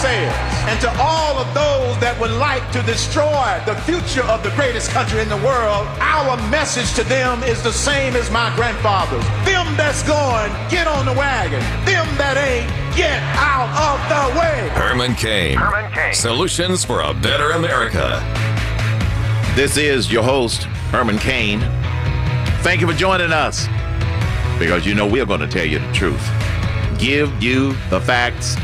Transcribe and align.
naysayers 0.00 0.32
and 0.68 0.80
to 0.80 0.90
all 0.98 1.38
of 1.38 1.46
those 1.54 1.98
that 2.00 2.18
would 2.20 2.30
like 2.32 2.64
to 2.72 2.82
destroy 2.82 3.60
the 3.66 3.74
future 3.82 4.22
of 4.24 4.42
the 4.42 4.50
greatest 4.50 4.90
country 4.90 5.20
in 5.20 5.28
the 5.28 5.36
world, 5.38 5.86
our 6.00 6.36
message 6.50 6.92
to 6.94 7.04
them 7.04 7.42
is 7.42 7.62
the 7.62 7.72
same 7.72 8.14
as 8.16 8.30
my 8.30 8.54
grandfather's. 8.56 9.24
Them 9.44 9.66
that's 9.76 10.02
going, 10.02 10.50
get 10.70 10.86
on 10.86 11.06
the 11.06 11.12
wagon. 11.12 11.60
Them 11.84 12.06
that 12.16 12.36
ain't, 12.36 12.68
get 12.96 13.20
out 13.36 13.70
of 13.76 13.98
the 14.08 14.40
way. 14.40 14.68
Herman 14.74 15.14
Cain. 15.14 15.56
Herman 15.56 15.92
Cain. 15.92 16.14
Solutions 16.14 16.84
for 16.84 17.02
a 17.02 17.14
better 17.14 17.50
America. 17.52 18.20
This 19.54 19.76
is 19.76 20.10
your 20.10 20.22
host, 20.22 20.64
Herman 20.92 21.18
Cain. 21.18 21.60
Thank 22.62 22.80
you 22.80 22.86
for 22.86 22.94
joining 22.94 23.32
us 23.32 23.66
because 24.58 24.86
you 24.86 24.94
know 24.94 25.06
we're 25.06 25.26
going 25.26 25.40
to 25.40 25.48
tell 25.48 25.64
you 25.64 25.78
the 25.78 25.92
truth, 25.92 26.22
give 26.98 27.42
you 27.42 27.72
the 27.88 28.00
facts, 28.00 28.56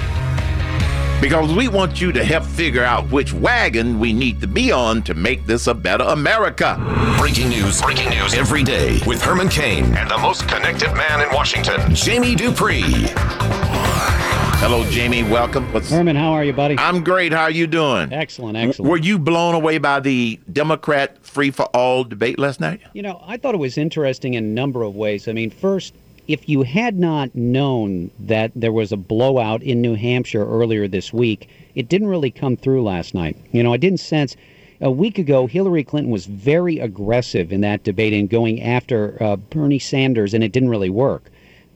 because 1.20 1.52
we 1.54 1.68
want 1.68 2.00
you 2.00 2.12
to 2.12 2.24
help 2.24 2.44
figure 2.44 2.84
out 2.84 3.10
which 3.10 3.32
wagon 3.32 3.98
we 3.98 4.12
need 4.12 4.40
to 4.40 4.46
be 4.46 4.70
on 4.70 5.02
to 5.02 5.14
make 5.14 5.46
this 5.46 5.66
a 5.66 5.74
better 5.74 6.04
America. 6.04 6.76
Breaking 7.18 7.48
news, 7.48 7.80
breaking 7.80 8.10
news 8.10 8.34
every 8.34 8.62
day 8.62 9.00
with 9.06 9.22
Herman 9.22 9.48
Cain 9.48 9.84
and 9.96 10.10
the 10.10 10.18
most 10.18 10.46
connected 10.48 10.92
man 10.92 11.26
in 11.26 11.34
Washington, 11.34 11.94
Jamie 11.94 12.34
Dupree. 12.34 13.06
Hello, 14.58 14.88
Jamie. 14.90 15.22
Welcome. 15.22 15.70
What's, 15.72 15.90
Herman, 15.90 16.16
how 16.16 16.32
are 16.32 16.42
you, 16.42 16.52
buddy? 16.52 16.76
I'm 16.78 17.04
great. 17.04 17.30
How 17.32 17.42
are 17.42 17.50
you 17.50 17.66
doing? 17.66 18.12
Excellent, 18.12 18.56
excellent. 18.56 18.90
Were 18.90 18.96
you 18.96 19.18
blown 19.18 19.54
away 19.54 19.78
by 19.78 20.00
the 20.00 20.40
Democrat 20.50 21.24
free 21.24 21.50
for 21.50 21.66
all 21.66 22.04
debate 22.04 22.38
last 22.38 22.58
night? 22.58 22.80
You 22.94 23.02
know, 23.02 23.22
I 23.26 23.36
thought 23.36 23.54
it 23.54 23.58
was 23.58 23.76
interesting 23.78 24.34
in 24.34 24.44
a 24.44 24.48
number 24.48 24.82
of 24.82 24.96
ways. 24.96 25.28
I 25.28 25.32
mean, 25.32 25.50
first, 25.50 25.94
if 26.28 26.48
you 26.48 26.62
had 26.62 26.98
not 26.98 27.34
known 27.34 28.10
that 28.18 28.50
there 28.54 28.72
was 28.72 28.92
a 28.92 28.96
blowout 28.96 29.62
in 29.62 29.80
New 29.80 29.94
Hampshire 29.94 30.44
earlier 30.44 30.88
this 30.88 31.12
week, 31.12 31.48
it 31.74 31.88
didn't 31.88 32.08
really 32.08 32.30
come 32.30 32.56
through 32.56 32.82
last 32.82 33.14
night. 33.14 33.36
You 33.52 33.62
know, 33.62 33.72
I 33.72 33.76
didn't 33.76 34.00
sense. 34.00 34.36
A 34.80 34.90
week 34.90 35.18
ago, 35.18 35.46
Hillary 35.46 35.84
Clinton 35.84 36.12
was 36.12 36.26
very 36.26 36.78
aggressive 36.78 37.52
in 37.52 37.62
that 37.62 37.84
debate 37.84 38.12
and 38.12 38.28
going 38.28 38.60
after 38.60 39.16
uh, 39.22 39.36
Bernie 39.36 39.78
Sanders, 39.78 40.34
and 40.34 40.44
it 40.44 40.52
didn't 40.52 40.68
really 40.68 40.90
work. 40.90 41.30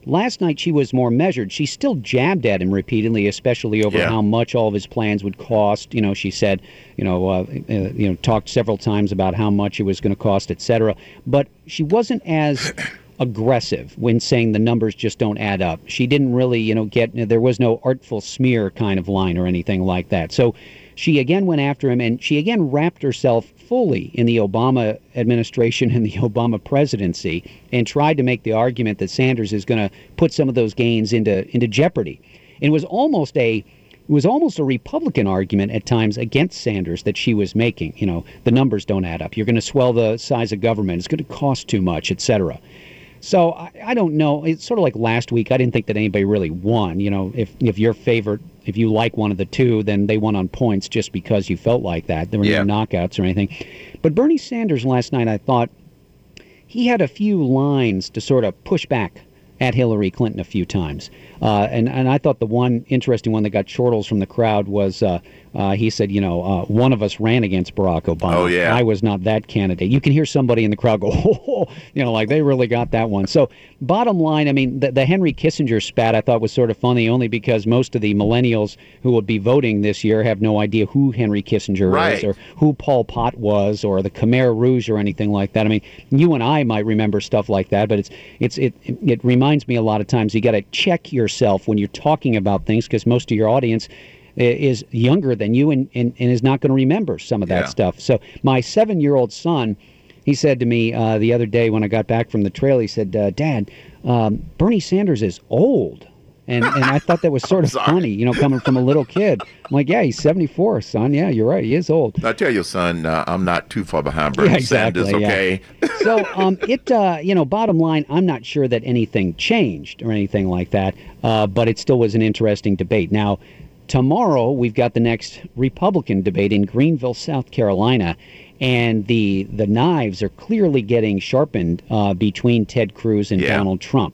Last 0.05 0.41
night, 0.41 0.59
she 0.59 0.71
was 0.71 0.93
more 0.93 1.11
measured. 1.11 1.51
She 1.51 1.65
still 1.67 1.95
jabbed 1.95 2.45
at 2.45 2.61
him 2.61 2.71
repeatedly, 2.71 3.27
especially 3.27 3.83
over 3.83 3.99
yeah. 3.99 4.09
how 4.09 4.21
much 4.21 4.55
all 4.55 4.67
of 4.67 4.73
his 4.73 4.87
plans 4.87 5.23
would 5.23 5.37
cost. 5.37 5.93
You 5.93 6.01
know, 6.01 6.15
she 6.15 6.31
said, 6.31 6.59
you 6.97 7.03
know, 7.03 7.27
uh, 7.27 7.45
uh, 7.69 7.73
you 7.93 8.09
know, 8.09 8.15
talked 8.15 8.49
several 8.49 8.77
times 8.77 9.11
about 9.11 9.35
how 9.35 9.51
much 9.51 9.79
it 9.79 9.83
was 9.83 10.01
going 10.01 10.13
to 10.13 10.19
cost, 10.19 10.49
etc. 10.49 10.95
But 11.27 11.47
she 11.67 11.83
wasn't 11.83 12.23
as 12.25 12.73
aggressive 13.21 13.95
when 13.99 14.19
saying 14.19 14.51
the 14.51 14.59
numbers 14.59 14.95
just 14.95 15.19
don't 15.19 15.37
add 15.37 15.61
up. 15.61 15.79
She 15.85 16.07
didn't 16.07 16.33
really, 16.33 16.59
you 16.59 16.73
know, 16.73 16.85
get 16.85 17.11
there 17.13 17.39
was 17.39 17.59
no 17.59 17.79
artful 17.83 18.19
smear 18.19 18.71
kind 18.71 18.99
of 18.99 19.07
line 19.07 19.37
or 19.37 19.45
anything 19.45 19.83
like 19.83 20.09
that. 20.09 20.31
So 20.31 20.55
she 20.95 21.19
again 21.19 21.45
went 21.45 21.61
after 21.61 21.91
him 21.91 22.01
and 22.01 22.21
she 22.21 22.39
again 22.39 22.71
wrapped 22.71 23.03
herself 23.03 23.45
fully 23.45 24.11
in 24.15 24.25
the 24.25 24.37
Obama 24.37 24.99
administration 25.15 25.91
and 25.91 26.03
the 26.03 26.11
Obama 26.13 26.61
presidency 26.61 27.43
and 27.71 27.85
tried 27.85 28.17
to 28.17 28.23
make 28.23 28.41
the 28.41 28.53
argument 28.53 28.97
that 28.97 29.11
Sanders 29.11 29.53
is 29.53 29.65
going 29.65 29.87
to 29.87 29.95
put 30.17 30.33
some 30.33 30.49
of 30.49 30.55
those 30.55 30.73
gains 30.73 31.13
into 31.13 31.47
into 31.51 31.67
jeopardy. 31.67 32.19
It 32.59 32.71
was 32.71 32.83
almost 32.85 33.37
a 33.37 33.57
it 33.57 34.11
was 34.11 34.25
almost 34.25 34.57
a 34.57 34.63
Republican 34.63 35.27
argument 35.27 35.73
at 35.73 35.85
times 35.85 36.17
against 36.17 36.59
Sanders 36.59 37.03
that 37.03 37.15
she 37.15 37.35
was 37.35 37.53
making. 37.53 37.93
You 37.97 38.07
know, 38.07 38.25
the 38.45 38.51
numbers 38.51 38.83
don't 38.83 39.05
add 39.05 39.21
up. 39.21 39.37
You're 39.37 39.45
going 39.45 39.55
to 39.55 39.61
swell 39.61 39.93
the 39.93 40.17
size 40.17 40.51
of 40.51 40.59
government. 40.59 40.97
It's 40.97 41.07
going 41.07 41.23
to 41.23 41.33
cost 41.35 41.67
too 41.67 41.83
much, 41.83 42.11
et 42.11 42.19
cetera. 42.19 42.59
So 43.21 43.53
I, 43.53 43.71
I 43.85 43.93
don't 43.93 44.15
know. 44.15 44.43
It's 44.43 44.65
sort 44.65 44.79
of 44.79 44.83
like 44.83 44.95
last 44.95 45.31
week. 45.31 45.51
I 45.51 45.57
didn't 45.57 45.73
think 45.73 45.85
that 45.85 45.95
anybody 45.95 46.25
really 46.25 46.49
won. 46.49 46.99
You 46.99 47.09
know, 47.09 47.31
if 47.35 47.55
if 47.59 47.77
your 47.77 47.93
favorite, 47.93 48.41
if 48.65 48.75
you 48.75 48.91
like 48.91 49.15
one 49.15 49.31
of 49.31 49.37
the 49.37 49.45
two, 49.45 49.83
then 49.83 50.07
they 50.07 50.17
won 50.17 50.35
on 50.35 50.47
points 50.49 50.89
just 50.89 51.11
because 51.11 51.49
you 51.49 51.55
felt 51.55 51.83
like 51.83 52.07
that. 52.07 52.31
There 52.31 52.39
were 52.39 52.45
yeah. 52.45 52.63
no 52.63 52.73
knockouts 52.73 53.19
or 53.19 53.23
anything. 53.23 53.49
But 54.01 54.15
Bernie 54.15 54.37
Sanders 54.37 54.83
last 54.85 55.13
night, 55.13 55.27
I 55.27 55.37
thought 55.37 55.69
he 56.65 56.87
had 56.87 57.01
a 57.01 57.07
few 57.07 57.43
lines 57.43 58.09
to 58.09 58.21
sort 58.21 58.43
of 58.43 58.61
push 58.63 58.85
back 58.85 59.21
at 59.61 59.75
Hillary 59.75 60.09
Clinton 60.09 60.41
a 60.41 60.43
few 60.43 60.65
times. 60.65 61.11
Uh, 61.39 61.67
and, 61.69 61.87
and 61.87 62.09
I 62.09 62.17
thought 62.17 62.39
the 62.39 62.47
one 62.47 62.83
interesting 62.89 63.31
one 63.31 63.43
that 63.43 63.51
got 63.51 63.67
chortles 63.67 64.07
from 64.07 64.19
the 64.19 64.25
crowd 64.25 64.67
was 64.67 65.03
uh, 65.03 65.19
uh, 65.53 65.71
he 65.71 65.89
said, 65.89 66.11
you 66.11 66.21
know, 66.21 66.43
uh, 66.43 66.65
one 66.65 66.93
of 66.93 67.03
us 67.03 67.19
ran 67.19 67.43
against 67.43 67.75
Barack 67.75 68.03
Obama. 68.03 68.35
Oh, 68.35 68.45
yeah. 68.45 68.73
I 68.73 68.83
was 68.83 69.03
not 69.03 69.23
that 69.25 69.47
candidate. 69.47 69.89
You 69.89 69.99
can 69.99 70.13
hear 70.13 70.25
somebody 70.25 70.63
in 70.63 70.71
the 70.71 70.77
crowd 70.77 71.01
go, 71.01 71.11
oh, 71.13 71.67
you 71.93 72.03
know, 72.03 72.11
like 72.13 72.29
they 72.29 72.41
really 72.41 72.67
got 72.67 72.91
that 72.91 73.09
one. 73.09 73.27
So, 73.27 73.49
bottom 73.81 74.17
line, 74.19 74.47
I 74.47 74.53
mean, 74.53 74.79
the, 74.79 74.91
the 74.91 75.05
Henry 75.05 75.33
Kissinger 75.33 75.83
spat 75.83 76.15
I 76.15 76.21
thought 76.21 76.39
was 76.39 76.53
sort 76.53 76.69
of 76.69 76.77
funny 76.77 77.09
only 77.09 77.27
because 77.27 77.67
most 77.67 77.95
of 77.95 78.01
the 78.01 78.13
millennials 78.13 78.77
who 79.03 79.11
will 79.11 79.21
be 79.21 79.39
voting 79.39 79.81
this 79.81 80.03
year 80.05 80.23
have 80.23 80.41
no 80.41 80.59
idea 80.59 80.85
who 80.85 81.11
Henry 81.11 81.43
Kissinger 81.43 81.91
right. 81.91 82.17
is 82.17 82.23
or 82.23 82.35
who 82.55 82.73
Pol 82.73 83.03
Pot 83.03 83.35
was 83.37 83.83
or 83.83 84.01
the 84.01 84.09
Khmer 84.09 84.57
Rouge 84.57 84.89
or 84.89 84.97
anything 84.97 85.31
like 85.31 85.51
that. 85.53 85.65
I 85.65 85.69
mean, 85.69 85.81
you 86.11 86.33
and 86.33 86.43
I 86.43 86.63
might 86.63 86.85
remember 86.85 87.19
stuff 87.19 87.49
like 87.49 87.69
that, 87.69 87.89
but 87.89 87.99
it's 87.99 88.09
it's 88.39 88.57
it 88.57 88.73
it 88.85 89.23
reminds 89.23 89.50
me 89.67 89.75
a 89.75 89.81
lot 89.81 90.01
of 90.01 90.07
times 90.07 90.33
you 90.33 90.41
got 90.41 90.51
to 90.51 90.61
check 90.71 91.11
yourself 91.11 91.67
when 91.67 91.77
you're 91.77 91.87
talking 91.89 92.35
about 92.35 92.65
things 92.65 92.85
because 92.85 93.05
most 93.05 93.31
of 93.31 93.37
your 93.37 93.49
audience 93.49 93.87
is 94.35 94.85
younger 94.91 95.35
than 95.35 95.53
you 95.53 95.71
and, 95.71 95.89
and, 95.93 96.13
and 96.19 96.31
is 96.31 96.41
not 96.41 96.61
going 96.61 96.69
to 96.69 96.75
remember 96.75 97.19
some 97.19 97.41
of 97.43 97.49
that 97.49 97.65
yeah. 97.65 97.69
stuff. 97.69 97.99
So 97.99 98.19
my 98.43 98.61
seven 98.61 99.01
year 99.01 99.15
old 99.15 99.33
son, 99.33 99.75
he 100.25 100.33
said 100.33 100.59
to 100.59 100.65
me 100.65 100.93
uh, 100.93 101.17
the 101.17 101.33
other 101.33 101.45
day 101.45 101.69
when 101.69 101.83
I 101.83 101.87
got 101.87 102.07
back 102.07 102.29
from 102.29 102.43
the 102.43 102.49
trail, 102.49 102.79
he 102.79 102.87
said, 102.87 103.15
uh, 103.15 103.31
Dad, 103.31 103.71
um, 104.05 104.45
Bernie 104.57 104.79
Sanders 104.79 105.21
is 105.21 105.39
old. 105.49 106.07
And, 106.51 106.65
and 106.65 106.83
I 106.83 106.99
thought 106.99 107.21
that 107.21 107.31
was 107.31 107.43
sort 107.47 107.63
of 107.63 107.71
funny, 107.71 108.09
you 108.09 108.25
know, 108.25 108.33
coming 108.33 108.59
from 108.59 108.75
a 108.75 108.81
little 108.81 109.05
kid. 109.05 109.41
I'm 109.41 109.71
like, 109.71 109.87
yeah, 109.87 110.03
he's 110.03 110.21
74, 110.21 110.81
son. 110.81 111.13
Yeah, 111.13 111.29
you're 111.29 111.47
right. 111.47 111.63
He 111.63 111.75
is 111.75 111.89
old. 111.89 112.23
I 112.25 112.33
tell 112.33 112.51
you, 112.51 112.61
son, 112.63 113.05
uh, 113.05 113.23
I'm 113.25 113.45
not 113.45 113.69
too 113.69 113.85
far 113.85 114.03
behind 114.03 114.35
Bernie 114.35 114.49
yeah, 114.49 114.57
exactly, 114.57 115.03
Sanders, 115.05 115.23
okay? 115.23 115.61
Yeah. 115.81 115.89
so, 115.99 116.27
um, 116.35 116.57
it, 116.67 116.91
uh, 116.91 117.19
you 117.21 117.33
know, 117.33 117.45
bottom 117.45 117.79
line, 117.79 118.05
I'm 118.09 118.25
not 118.25 118.45
sure 118.45 118.67
that 118.67 118.81
anything 118.83 119.33
changed 119.35 120.01
or 120.01 120.11
anything 120.11 120.49
like 120.49 120.71
that, 120.71 120.93
uh, 121.23 121.47
but 121.47 121.69
it 121.69 121.79
still 121.79 121.99
was 121.99 122.15
an 122.15 122.21
interesting 122.21 122.75
debate. 122.75 123.13
Now, 123.13 123.39
tomorrow 123.87 124.51
we've 124.51 124.73
got 124.73 124.93
the 124.93 124.99
next 124.99 125.39
Republican 125.55 126.21
debate 126.21 126.51
in 126.51 126.63
Greenville, 126.63 127.13
South 127.13 127.51
Carolina, 127.51 128.17
and 128.59 129.07
the 129.07 129.47
the 129.53 129.67
knives 129.67 130.21
are 130.21 130.29
clearly 130.29 130.81
getting 130.81 131.17
sharpened 131.17 131.81
uh, 131.89 132.13
between 132.13 132.65
Ted 132.65 132.93
Cruz 132.93 133.31
and 133.31 133.41
yeah. 133.41 133.57
Donald 133.57 133.79
Trump. 133.81 134.13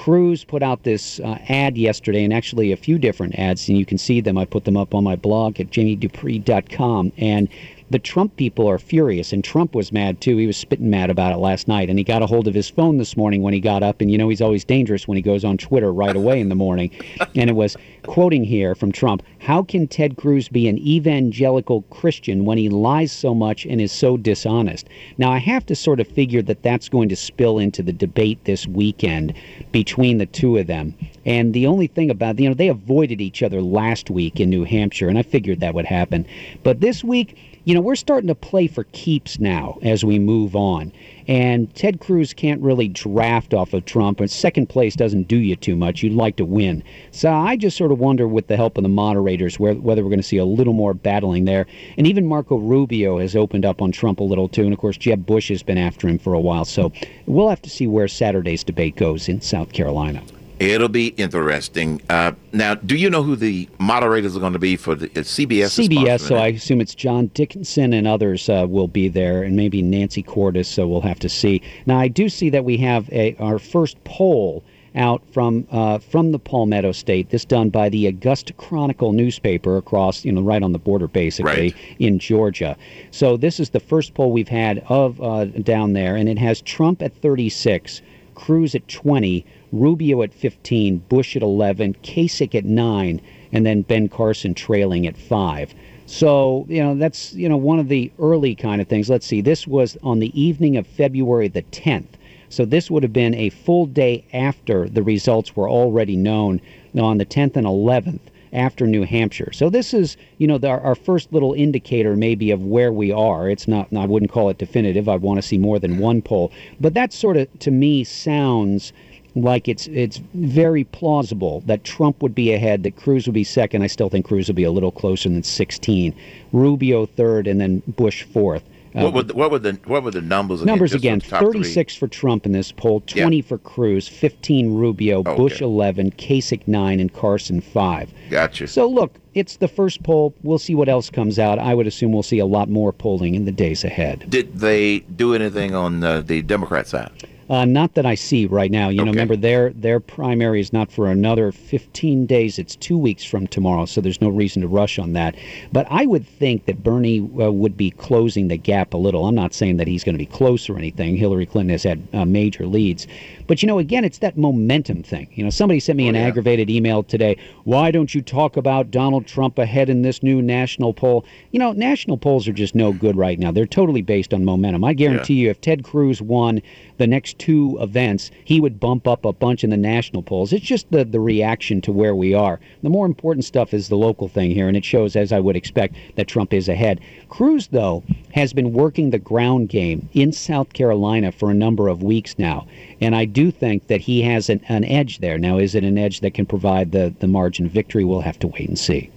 Cruz 0.00 0.44
put 0.44 0.62
out 0.62 0.82
this 0.84 1.20
uh, 1.20 1.36
ad 1.50 1.76
yesterday, 1.76 2.24
and 2.24 2.32
actually 2.32 2.72
a 2.72 2.76
few 2.76 2.98
different 2.98 3.38
ads, 3.38 3.68
and 3.68 3.76
you 3.76 3.84
can 3.84 3.98
see 3.98 4.22
them. 4.22 4.38
I 4.38 4.46
put 4.46 4.64
them 4.64 4.74
up 4.74 4.94
on 4.94 5.04
my 5.04 5.14
blog 5.14 5.60
at 5.60 5.68
jamiedupree.com, 5.68 7.12
and 7.18 7.50
the 7.90 7.98
Trump 7.98 8.36
people 8.36 8.68
are 8.68 8.78
furious, 8.78 9.32
and 9.32 9.42
Trump 9.42 9.74
was 9.74 9.90
mad 9.90 10.20
too. 10.20 10.36
He 10.36 10.46
was 10.46 10.56
spitting 10.56 10.90
mad 10.90 11.10
about 11.10 11.32
it 11.32 11.38
last 11.38 11.66
night, 11.66 11.90
and 11.90 11.98
he 11.98 12.04
got 12.04 12.22
a 12.22 12.26
hold 12.26 12.46
of 12.46 12.54
his 12.54 12.70
phone 12.70 12.98
this 12.98 13.16
morning 13.16 13.42
when 13.42 13.52
he 13.52 13.60
got 13.60 13.82
up. 13.82 14.00
And 14.00 14.10
you 14.10 14.16
know, 14.16 14.28
he's 14.28 14.40
always 14.40 14.64
dangerous 14.64 15.08
when 15.08 15.16
he 15.16 15.22
goes 15.22 15.44
on 15.44 15.58
Twitter 15.58 15.92
right 15.92 16.14
away 16.14 16.40
in 16.40 16.48
the 16.48 16.54
morning. 16.54 16.90
And 17.36 17.48
it 17.48 17.54
was 17.54 17.76
quoting 18.02 18.44
here 18.44 18.74
from 18.74 18.92
Trump 18.92 19.22
How 19.38 19.62
can 19.62 19.86
Ted 19.86 20.16
Cruz 20.16 20.48
be 20.48 20.68
an 20.68 20.78
evangelical 20.78 21.82
Christian 21.82 22.44
when 22.44 22.58
he 22.58 22.68
lies 22.68 23.12
so 23.12 23.34
much 23.34 23.64
and 23.64 23.80
is 23.80 23.92
so 23.92 24.16
dishonest? 24.16 24.88
Now, 25.16 25.30
I 25.30 25.38
have 25.38 25.64
to 25.66 25.76
sort 25.76 26.00
of 26.00 26.08
figure 26.08 26.42
that 26.42 26.62
that's 26.62 26.88
going 26.88 27.08
to 27.08 27.16
spill 27.16 27.58
into 27.58 27.82
the 27.82 27.92
debate 27.92 28.44
this 28.44 28.66
weekend 28.66 29.34
between 29.72 30.18
the 30.18 30.26
two 30.26 30.56
of 30.56 30.66
them. 30.66 30.94
And 31.26 31.52
the 31.52 31.66
only 31.66 31.86
thing 31.86 32.10
about, 32.10 32.38
you 32.38 32.48
know, 32.48 32.54
they 32.54 32.68
avoided 32.68 33.20
each 33.20 33.42
other 33.42 33.60
last 33.60 34.10
week 34.10 34.40
in 34.40 34.48
New 34.48 34.64
Hampshire, 34.64 35.08
and 35.08 35.18
I 35.18 35.22
figured 35.22 35.60
that 35.60 35.74
would 35.74 35.84
happen. 35.84 36.26
But 36.62 36.80
this 36.80 37.04
week, 37.04 37.36
you 37.64 37.74
know, 37.74 37.82
we're 37.82 37.94
starting 37.94 38.28
to 38.28 38.34
play 38.34 38.66
for 38.66 38.84
keeps 38.92 39.38
now 39.38 39.78
as 39.82 40.02
we 40.02 40.18
move 40.18 40.56
on. 40.56 40.92
And 41.28 41.72
Ted 41.74 42.00
Cruz 42.00 42.32
can't 42.32 42.62
really 42.62 42.88
draft 42.88 43.52
off 43.52 43.74
of 43.74 43.84
Trump, 43.84 44.18
and 44.18 44.30
second 44.30 44.70
place 44.70 44.96
doesn't 44.96 45.28
do 45.28 45.36
you 45.36 45.56
too 45.56 45.76
much. 45.76 46.02
You'd 46.02 46.14
like 46.14 46.36
to 46.36 46.44
win. 46.44 46.82
So 47.10 47.30
I 47.30 47.56
just 47.56 47.76
sort 47.76 47.92
of 47.92 47.98
wonder, 47.98 48.26
with 48.26 48.46
the 48.46 48.56
help 48.56 48.78
of 48.78 48.82
the 48.82 48.88
moderators, 48.88 49.60
where, 49.60 49.74
whether 49.74 50.02
we're 50.02 50.08
going 50.08 50.20
to 50.20 50.26
see 50.26 50.38
a 50.38 50.44
little 50.44 50.72
more 50.72 50.94
battling 50.94 51.44
there. 51.44 51.66
And 51.98 52.06
even 52.06 52.26
Marco 52.26 52.56
Rubio 52.56 53.18
has 53.18 53.36
opened 53.36 53.66
up 53.66 53.82
on 53.82 53.92
Trump 53.92 54.20
a 54.20 54.24
little 54.24 54.48
too. 54.48 54.64
And 54.64 54.72
of 54.72 54.78
course, 54.78 54.96
Jeb 54.96 55.26
Bush 55.26 55.50
has 55.50 55.62
been 55.62 55.78
after 55.78 56.08
him 56.08 56.18
for 56.18 56.32
a 56.32 56.40
while. 56.40 56.64
So 56.64 56.92
we'll 57.26 57.50
have 57.50 57.62
to 57.62 57.70
see 57.70 57.86
where 57.86 58.08
Saturday's 58.08 58.64
debate 58.64 58.96
goes 58.96 59.28
in 59.28 59.42
South 59.42 59.72
Carolina. 59.74 60.22
It'll 60.60 60.88
be 60.88 61.08
interesting. 61.16 62.02
Uh, 62.10 62.32
now, 62.52 62.74
do 62.74 62.94
you 62.94 63.08
know 63.08 63.22
who 63.22 63.34
the 63.34 63.66
moderators 63.78 64.36
are 64.36 64.40
going 64.40 64.52
to 64.52 64.58
be 64.58 64.76
for 64.76 64.94
the 64.94 65.06
uh, 65.06 65.22
CBS? 65.22 65.88
CBS, 65.88 66.20
so 66.20 66.36
I 66.36 66.48
assume 66.48 66.82
it's 66.82 66.94
John 66.94 67.28
Dickerson 67.28 67.94
and 67.94 68.06
others 68.06 68.46
uh, 68.50 68.66
will 68.68 68.86
be 68.86 69.08
there, 69.08 69.42
and 69.42 69.56
maybe 69.56 69.80
Nancy 69.80 70.22
Cordes. 70.22 70.68
So 70.68 70.86
we'll 70.86 71.00
have 71.00 71.18
to 71.20 71.30
see. 71.30 71.62
Now, 71.86 71.98
I 71.98 72.08
do 72.08 72.28
see 72.28 72.50
that 72.50 72.66
we 72.66 72.76
have 72.76 73.10
a, 73.10 73.34
our 73.36 73.58
first 73.58 74.04
poll 74.04 74.62
out 74.94 75.22
from 75.32 75.66
uh, 75.70 75.98
from 75.98 76.32
the 76.32 76.38
Palmetto 76.38 76.92
State. 76.92 77.30
This 77.30 77.46
done 77.46 77.70
by 77.70 77.88
the 77.88 78.06
Augusta 78.06 78.52
Chronicle 78.52 79.14
newspaper 79.14 79.78
across, 79.78 80.26
you 80.26 80.32
know, 80.32 80.42
right 80.42 80.62
on 80.62 80.72
the 80.72 80.78
border, 80.78 81.08
basically 81.08 81.52
right. 81.52 81.76
in 81.98 82.18
Georgia. 82.18 82.76
So 83.12 83.38
this 83.38 83.60
is 83.60 83.70
the 83.70 83.80
first 83.80 84.12
poll 84.12 84.30
we've 84.30 84.48
had 84.48 84.84
of 84.88 85.22
uh, 85.22 85.46
down 85.46 85.94
there, 85.94 86.16
and 86.16 86.28
it 86.28 86.36
has 86.36 86.60
Trump 86.60 87.00
at 87.00 87.16
36, 87.16 88.02
Cruz 88.34 88.74
at 88.74 88.86
20. 88.88 89.46
Rubio 89.72 90.22
at 90.22 90.34
15, 90.34 90.98
Bush 91.08 91.36
at 91.36 91.42
11, 91.42 91.94
Kasich 92.02 92.54
at 92.54 92.64
9, 92.64 93.20
and 93.52 93.66
then 93.66 93.82
Ben 93.82 94.08
Carson 94.08 94.54
trailing 94.54 95.06
at 95.06 95.16
5. 95.16 95.74
So, 96.06 96.66
you 96.68 96.82
know, 96.82 96.96
that's, 96.96 97.34
you 97.34 97.48
know, 97.48 97.56
one 97.56 97.78
of 97.78 97.88
the 97.88 98.10
early 98.18 98.54
kind 98.54 98.80
of 98.80 98.88
things. 98.88 99.08
Let's 99.08 99.26
see, 99.26 99.40
this 99.40 99.66
was 99.66 99.96
on 100.02 100.18
the 100.18 100.40
evening 100.40 100.76
of 100.76 100.86
February 100.86 101.48
the 101.48 101.62
10th. 101.62 102.14
So 102.48 102.64
this 102.64 102.90
would 102.90 103.04
have 103.04 103.12
been 103.12 103.34
a 103.34 103.50
full 103.50 103.86
day 103.86 104.24
after 104.32 104.88
the 104.88 105.04
results 105.04 105.54
were 105.54 105.70
already 105.70 106.16
known 106.16 106.60
on 106.98 107.18
the 107.18 107.26
10th 107.26 107.56
and 107.56 107.66
11th 107.66 108.18
after 108.52 108.88
New 108.88 109.04
Hampshire. 109.04 109.52
So 109.52 109.70
this 109.70 109.94
is, 109.94 110.16
you 110.38 110.48
know, 110.48 110.58
the, 110.58 110.68
our 110.68 110.96
first 110.96 111.32
little 111.32 111.52
indicator 111.52 112.16
maybe 112.16 112.50
of 112.50 112.64
where 112.64 112.92
we 112.92 113.12
are. 113.12 113.48
It's 113.48 113.68
not, 113.68 113.86
I 113.96 114.06
wouldn't 114.06 114.32
call 114.32 114.48
it 114.50 114.58
definitive. 114.58 115.08
I'd 115.08 115.22
want 115.22 115.38
to 115.38 115.46
see 115.46 115.58
more 115.58 115.78
than 115.78 115.98
one 115.98 116.22
poll. 116.22 116.50
But 116.80 116.94
that 116.94 117.12
sort 117.12 117.36
of, 117.36 117.46
to 117.60 117.70
me, 117.70 118.02
sounds 118.02 118.92
like 119.34 119.68
it's 119.68 119.86
it's 119.88 120.20
very 120.34 120.84
plausible 120.84 121.62
that 121.66 121.84
Trump 121.84 122.22
would 122.22 122.34
be 122.34 122.52
ahead, 122.52 122.82
that 122.82 122.96
Cruz 122.96 123.26
would 123.26 123.34
be 123.34 123.44
second. 123.44 123.82
I 123.82 123.86
still 123.86 124.08
think 124.08 124.26
Cruz 124.26 124.48
would 124.48 124.56
be 124.56 124.64
a 124.64 124.70
little 124.70 124.92
closer 124.92 125.28
than 125.28 125.42
16. 125.42 126.14
Rubio 126.52 127.06
third, 127.06 127.46
and 127.46 127.60
then 127.60 127.82
Bush 127.86 128.24
fourth. 128.24 128.62
Uh, 128.92 129.02
what, 129.02 129.12
would, 129.12 129.32
what 129.32 129.50
were 129.52 129.58
the 129.58 129.78
what 129.84 130.02
were 130.02 130.10
the 130.10 130.20
numbers? 130.20 130.62
Again, 130.62 130.72
numbers 130.72 130.94
again: 130.94 131.20
thirty-six 131.20 131.94
for 131.94 132.08
Trump 132.08 132.44
in 132.44 132.50
this 132.50 132.72
poll, 132.72 133.00
twenty 133.02 133.36
yeah. 133.36 133.42
for 133.42 133.58
Cruz, 133.58 134.08
fifteen 134.08 134.74
Rubio, 134.74 135.20
okay. 135.20 135.36
Bush 135.36 135.60
eleven, 135.60 136.10
Kasich 136.10 136.66
nine, 136.66 136.98
and 136.98 137.12
Carson 137.12 137.60
five. 137.60 138.12
Gotcha. 138.30 138.66
So 138.66 138.88
look, 138.88 139.14
it's 139.34 139.58
the 139.58 139.68
first 139.68 140.02
poll. 140.02 140.34
We'll 140.42 140.58
see 140.58 140.74
what 140.74 140.88
else 140.88 141.08
comes 141.08 141.38
out. 141.38 141.60
I 141.60 141.72
would 141.72 141.86
assume 141.86 142.12
we'll 142.12 142.24
see 142.24 142.40
a 142.40 142.46
lot 142.46 142.68
more 142.68 142.92
polling 142.92 143.36
in 143.36 143.44
the 143.44 143.52
days 143.52 143.84
ahead. 143.84 144.28
Did 144.28 144.58
they 144.58 145.00
do 145.00 145.34
anything 145.34 145.72
on 145.72 146.02
uh, 146.02 146.22
the 146.22 146.42
Democrat 146.42 146.88
side? 146.88 147.12
Uh, 147.50 147.64
not 147.64 147.94
that 147.94 148.06
I 148.06 148.14
see 148.14 148.46
right 148.46 148.70
now. 148.70 148.90
You 148.90 149.00
okay. 149.00 149.06
know, 149.06 149.10
remember 149.10 149.34
their 149.34 149.70
their 149.70 149.98
primary 149.98 150.60
is 150.60 150.72
not 150.72 150.92
for 150.92 151.08
another 151.08 151.50
15 151.50 152.24
days. 152.24 152.60
It's 152.60 152.76
two 152.76 152.96
weeks 152.96 153.24
from 153.24 153.48
tomorrow, 153.48 153.86
so 153.86 154.00
there's 154.00 154.20
no 154.20 154.28
reason 154.28 154.62
to 154.62 154.68
rush 154.68 155.00
on 155.00 155.14
that. 155.14 155.34
But 155.72 155.88
I 155.90 156.06
would 156.06 156.24
think 156.24 156.66
that 156.66 156.84
Bernie 156.84 157.18
uh, 157.18 157.50
would 157.50 157.76
be 157.76 157.90
closing 157.90 158.46
the 158.46 158.56
gap 158.56 158.94
a 158.94 158.96
little. 158.96 159.26
I'm 159.26 159.34
not 159.34 159.52
saying 159.52 159.78
that 159.78 159.88
he's 159.88 160.04
going 160.04 160.14
to 160.14 160.18
be 160.18 160.26
close 160.26 160.70
or 160.70 160.78
anything. 160.78 161.16
Hillary 161.16 161.44
Clinton 161.44 161.70
has 161.70 161.82
had 161.82 162.06
uh, 162.12 162.24
major 162.24 162.68
leads, 162.68 163.08
but 163.48 163.62
you 163.62 163.66
know, 163.66 163.80
again, 163.80 164.04
it's 164.04 164.18
that 164.18 164.38
momentum 164.38 165.02
thing. 165.02 165.28
You 165.34 165.42
know, 165.42 165.50
somebody 165.50 165.80
sent 165.80 165.96
me 165.96 166.06
oh, 166.06 166.10
an 166.10 166.14
yeah. 166.14 166.28
aggravated 166.28 166.70
email 166.70 167.02
today. 167.02 167.36
Why 167.64 167.90
don't 167.90 168.14
you 168.14 168.22
talk 168.22 168.56
about 168.56 168.92
Donald 168.92 169.26
Trump 169.26 169.58
ahead 169.58 169.90
in 169.90 170.02
this 170.02 170.22
new 170.22 170.40
national 170.40 170.94
poll? 170.94 171.24
You 171.50 171.58
know, 171.58 171.72
national 171.72 172.16
polls 172.16 172.46
are 172.46 172.52
just 172.52 172.76
no 172.76 172.92
good 172.92 173.16
right 173.16 173.40
now. 173.40 173.50
They're 173.50 173.66
totally 173.66 174.02
based 174.02 174.32
on 174.32 174.44
momentum. 174.44 174.84
I 174.84 174.92
guarantee 174.92 175.34
yeah. 175.34 175.46
you, 175.46 175.50
if 175.50 175.60
Ted 175.60 175.82
Cruz 175.82 176.22
won 176.22 176.62
the 176.98 177.08
next 177.08 177.39
two 177.40 177.78
events, 177.80 178.30
he 178.44 178.60
would 178.60 178.78
bump 178.78 179.08
up 179.08 179.24
a 179.24 179.32
bunch 179.32 179.64
in 179.64 179.70
the 179.70 179.76
national 179.76 180.22
polls. 180.22 180.52
It's 180.52 180.64
just 180.64 180.90
the, 180.90 181.04
the 181.04 181.18
reaction 181.18 181.80
to 181.80 181.90
where 181.90 182.14
we 182.14 182.34
are. 182.34 182.60
The 182.82 182.90
more 182.90 183.06
important 183.06 183.46
stuff 183.46 183.72
is 183.72 183.88
the 183.88 183.96
local 183.96 184.28
thing 184.28 184.50
here, 184.50 184.68
and 184.68 184.76
it 184.76 184.84
shows, 184.84 185.16
as 185.16 185.32
I 185.32 185.40
would 185.40 185.56
expect, 185.56 185.96
that 186.16 186.28
Trump 186.28 186.52
is 186.52 186.68
ahead. 186.68 187.00
Cruz, 187.30 187.68
though, 187.68 188.04
has 188.34 188.52
been 188.52 188.74
working 188.74 189.10
the 189.10 189.18
ground 189.18 189.70
game 189.70 190.08
in 190.12 190.32
South 190.32 190.72
Carolina 190.74 191.32
for 191.32 191.50
a 191.50 191.54
number 191.54 191.88
of 191.88 192.02
weeks 192.02 192.38
now, 192.38 192.66
and 193.00 193.16
I 193.16 193.24
do 193.24 193.50
think 193.50 193.86
that 193.86 194.02
he 194.02 194.20
has 194.22 194.50
an, 194.50 194.60
an 194.68 194.84
edge 194.84 195.18
there. 195.18 195.38
Now, 195.38 195.58
is 195.58 195.74
it 195.74 195.82
an 195.82 195.96
edge 195.96 196.20
that 196.20 196.34
can 196.34 196.44
provide 196.44 196.92
the, 196.92 197.14
the 197.20 197.26
margin 197.26 197.64
of 197.64 197.72
victory? 197.72 198.04
We'll 198.04 198.20
have 198.20 198.38
to 198.40 198.48
wait 198.48 198.68
and 198.68 198.78
see. 198.78 199.10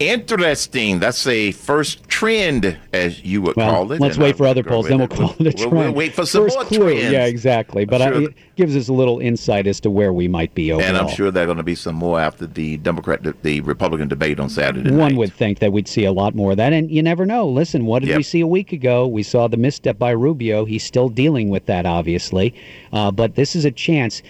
Interesting. 0.00 0.98
That's 0.98 1.26
a 1.26 1.52
first 1.52 2.08
trend, 2.08 2.78
as 2.94 3.22
you 3.22 3.42
would 3.42 3.54
well, 3.54 3.70
call 3.70 3.92
it. 3.92 4.00
Let's 4.00 4.16
wait 4.16 4.34
for 4.34 4.46
other 4.46 4.64
polls, 4.64 4.88
then 4.88 4.96
we'll 4.96 5.08
call 5.08 5.34
it 5.38 5.46
a 5.48 5.52
trend. 5.52 5.72
We'll, 5.72 5.92
wait 5.92 6.14
for 6.14 6.24
some 6.24 6.44
first 6.44 6.56
more 6.56 6.64
clue. 6.64 6.94
trends. 6.94 7.12
Yeah, 7.12 7.26
exactly. 7.26 7.84
But 7.84 8.00
sure 8.00 8.14
I, 8.14 8.22
it 8.22 8.34
gives 8.56 8.74
us 8.74 8.88
a 8.88 8.94
little 8.94 9.20
insight 9.20 9.66
as 9.66 9.78
to 9.80 9.90
where 9.90 10.14
we 10.14 10.26
might 10.26 10.54
be 10.54 10.72
overall. 10.72 10.88
And 10.88 10.96
I'm 10.96 11.08
sure 11.08 11.30
there 11.30 11.42
are 11.42 11.46
going 11.46 11.58
to 11.58 11.62
be 11.62 11.74
some 11.74 11.96
more 11.96 12.18
after 12.18 12.46
the 12.46 12.78
Democrat, 12.78 13.22
the, 13.22 13.36
the 13.42 13.60
Republican 13.60 14.08
debate 14.08 14.40
on 14.40 14.48
Saturday 14.48 14.90
One 14.90 15.10
night. 15.10 15.16
would 15.16 15.34
think 15.34 15.58
that 15.58 15.70
we'd 15.70 15.86
see 15.86 16.06
a 16.06 16.12
lot 16.12 16.34
more 16.34 16.52
of 16.52 16.56
that, 16.56 16.72
and 16.72 16.90
you 16.90 17.02
never 17.02 17.26
know. 17.26 17.46
Listen, 17.46 17.84
what 17.84 18.00
did 18.00 18.08
yep. 18.08 18.16
we 18.16 18.22
see 18.22 18.40
a 18.40 18.46
week 18.46 18.72
ago? 18.72 19.06
We 19.06 19.22
saw 19.22 19.48
the 19.48 19.58
misstep 19.58 19.98
by 19.98 20.12
Rubio. 20.12 20.64
He's 20.64 20.82
still 20.82 21.10
dealing 21.10 21.50
with 21.50 21.66
that, 21.66 21.84
obviously, 21.84 22.54
uh, 22.94 23.10
but 23.10 23.34
this 23.34 23.54
is 23.54 23.66
a 23.66 23.70
chance 23.70 24.22